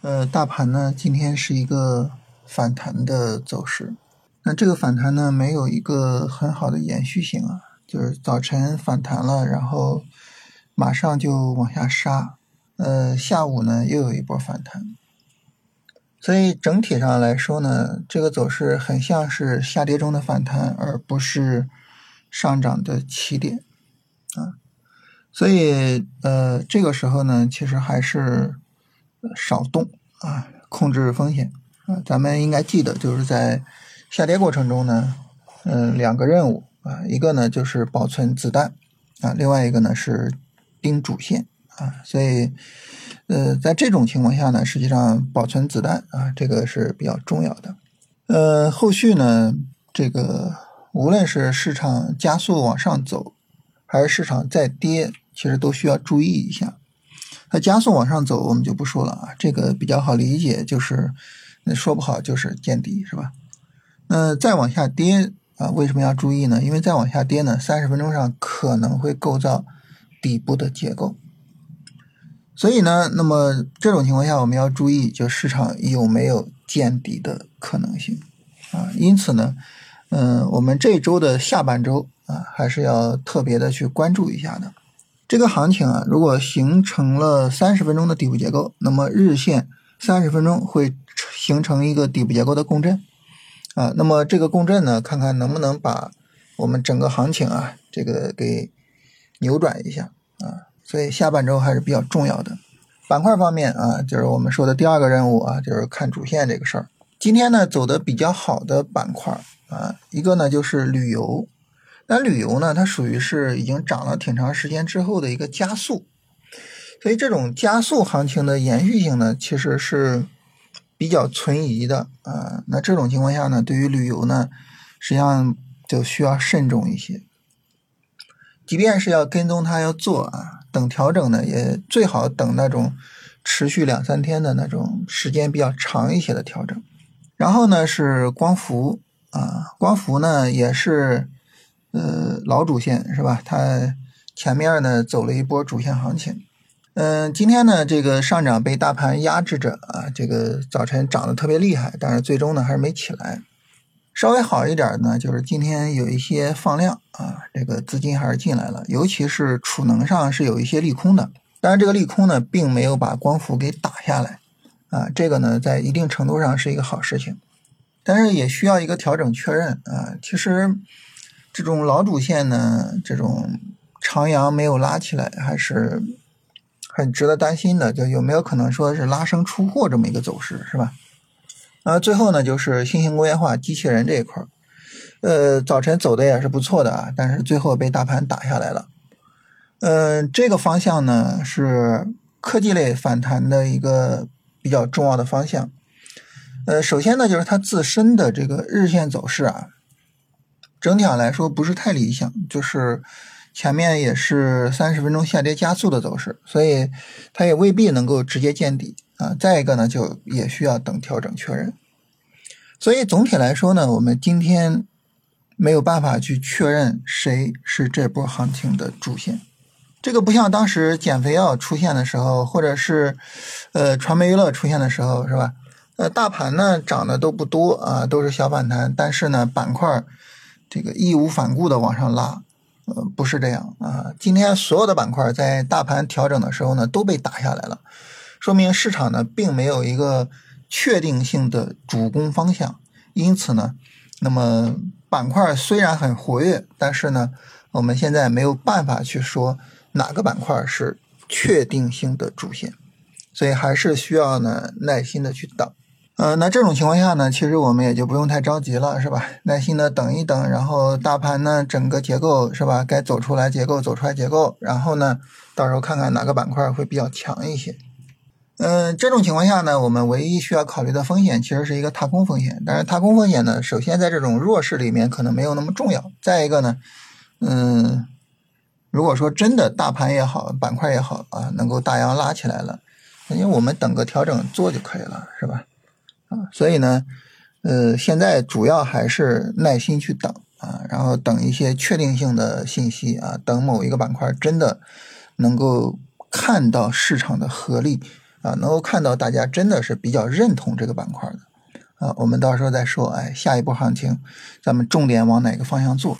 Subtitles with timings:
[0.00, 2.12] 呃，大盘呢今天是一个
[2.46, 3.94] 反弹的走势，
[4.44, 10.04] 那这个反弹呢没有一个很好的延续性啊，就是早晨反弹了，然后
[10.76, 12.36] 马上就往下杀，
[12.76, 14.96] 呃，下午呢又有一波反弹，
[16.20, 21.68] 所以整体上来说呢，这个走势很像是下跌中的反弹，而不是
[22.30, 23.64] 上涨的起点
[24.36, 24.54] 啊。
[25.32, 28.54] 所以，呃，这个时候呢，其实还是
[29.34, 29.88] 少动
[30.20, 31.52] 啊，控制风险
[31.86, 32.02] 啊。
[32.04, 33.62] 咱们应该记得，就是在
[34.10, 35.14] 下跌过程中呢，
[35.64, 38.74] 嗯，两个任务啊，一个呢就是保存子弹
[39.20, 40.32] 啊，另外一个呢是
[40.80, 41.94] 盯主线啊。
[42.04, 42.52] 所以，
[43.26, 47.76] 呃，在这种情况下呢，实际上保存子弹啊，这个是比较重要的。
[48.26, 49.54] 呃，后续呢，
[49.92, 50.54] 这个
[50.92, 53.34] 无论是市场加速往上走，
[53.86, 55.12] 还是市场再跌。
[55.40, 56.77] 其实都需要注意一下，
[57.50, 59.28] 它加速往上走，我们就不说了啊。
[59.38, 61.12] 这个比较好理解，就是
[61.64, 63.32] 那说不好就是见底，是吧？
[64.08, 66.62] 那再往下跌啊，为什么要注意呢？
[66.62, 69.64] 因为再往下跌呢，三十分钟上可能会构造
[70.22, 71.16] 底部的结构，
[72.56, 78.18] 所以呢，那么这种情况下我们要注意，就市场有没有见底的可能性
[78.72, 78.88] 啊？
[78.94, 79.56] 因此呢，
[80.10, 84.72] 嗯，我们这周的下半周啊，还是要特别的去关注一下的。
[85.28, 89.68] 这个行情啊，如果形成了三十分钟的底部结构，那么日线
[90.00, 90.94] 三十分钟会
[91.36, 93.02] 形成一个底部结构的共振
[93.74, 93.92] 啊。
[93.94, 96.10] 那么这个共振呢，看看能不能把
[96.56, 98.70] 我们整个行情啊，这个给
[99.40, 100.72] 扭转一下啊。
[100.82, 102.56] 所以下半周还是比较重要的。
[103.06, 106.88] 板块方面啊，就是我们说的第二个任务啊，就是看主线这个事儿。
[107.18, 109.38] 今天呢，走的比较好的板块
[109.68, 111.46] 啊，一个呢就是旅游。
[112.10, 112.72] 那旅游呢？
[112.72, 116.06] 它属于是已经涨了挺长时间之后的一个加速，
[117.02, 120.24] 所以这种加速行情的延续性呢，其实是
[120.96, 122.64] 比较存疑的啊。
[122.68, 124.48] 那这种情况下呢，对于旅游呢，
[124.98, 125.54] 实际上
[125.86, 127.20] 就需要慎重一些。
[128.66, 132.94] 即便是要跟踪它要做啊，等调整呢，也最好等那种
[133.44, 136.82] 持续两三天的那种时间比较长一些的调整。
[137.36, 141.28] 然后呢是光伏啊，光伏呢也是。
[141.92, 143.40] 呃，老主线是吧？
[143.44, 143.94] 它
[144.36, 146.42] 前面呢走了一波主线行情，
[146.94, 153.40] 嗯，今天呢这个上涨被大盘压制着啊，这个早晨涨得特别厉害，但是最终呢还是没起来。
[154.14, 164.38] 稍微好一点呢，就是今天有一些放量啊，这个资金还是进来了，尤其是储能上是有一些利空的，当然这个利空呢并没有把光伏给打下来
[164.90, 167.38] 啊，这个呢在一定程度上是一个好事情，
[168.04, 170.76] 但是也需要一个调整确认啊，其实。
[171.58, 173.58] 这种老主线呢，这种
[174.00, 176.00] 长阳没有拉起来，还是
[176.88, 177.92] 很值得担心的。
[177.92, 180.92] 就有没有可能说是拉升出货这么一个走势，是吧？
[181.82, 184.46] 啊，最后呢，就是新型工业化机器人这一块儿
[185.20, 188.86] 呃，早晨走的也是不错的啊，但是最后被大盘打下来了。
[189.80, 192.06] 嗯，这个方向呢是
[192.40, 194.28] 科技类反弹的一个
[194.62, 195.68] 比较重要的方向。
[196.68, 199.70] 呃，首先呢，就是它自身的这个日线走势啊。
[200.80, 203.02] 整体上来说不是太理想，就是
[203.52, 206.88] 前面也是三十分钟下跌加速的走势，所以
[207.32, 209.34] 它也未必能够直接见底啊。
[209.38, 211.72] 再一个呢，就也需要等调整确认。
[212.78, 214.84] 所以总体来说呢，我们今天
[215.56, 219.40] 没有办法去确认谁是这波行情的主线。
[220.00, 223.16] 这个不像当时减肥药出现的时候，或者是
[223.72, 225.54] 呃传媒娱乐出现的时候，是吧？
[225.96, 230.04] 呃，大盘呢涨的都不多啊，都是小反弹，但是呢板块。
[230.68, 232.42] 这个义无反顾的往上拉，
[232.86, 234.12] 呃，不是这样啊。
[234.18, 237.80] 今天所有的板块在大盘调整的时候呢，都被打下来了，
[238.38, 240.28] 说明市场呢并没有一个
[240.68, 242.78] 确定性的主攻方向。
[243.14, 243.74] 因此呢，
[244.20, 244.76] 那么
[245.08, 247.30] 板块虽然很活跃，但是呢，
[247.72, 249.58] 我们现在没有办法去说
[249.92, 250.98] 哪个板块是
[251.28, 252.74] 确定性的主线，
[253.32, 255.72] 所以还是需要呢耐心的去等。
[256.18, 259.24] 呃，那这种情况下呢，其实我们也就不用太着急了，是吧？
[259.44, 265.20] 耐心的等一等，然后大盘呢整个结构是吧，该走出来结构走出来结构，然后呢，
[265.54, 267.76] 到时候看看哪个板块会比较强一些。
[268.58, 276.10] 嗯，这种情况下呢，我们唯一需要考虑的风险其实是一个踏空风险，但是踏空风险呢，首先在这种弱势里面可能没有那么重要。
[276.20, 276.78] 再一个呢，
[277.40, 278.08] 嗯，
[278.90, 282.80] 如果说真的大盘也好，板块也好啊，能够大阳拉起来了，
[283.28, 285.62] 因为我们等个调整做就可以了，是吧？
[286.28, 287.04] 啊，所以呢，
[287.62, 294.80] 呃，现在主要还是耐心去等啊，然后等一些确定性的信息啊，等某一个板块真的
[295.36, 295.98] 能够
[296.30, 298.00] 看到市场的合力
[298.42, 301.38] 啊，能够看到大家真的是比较认同这个板块的
[302.06, 304.20] 啊，我们到时候再说，哎，下一波行情
[304.62, 306.16] 咱们重点往哪个方向做？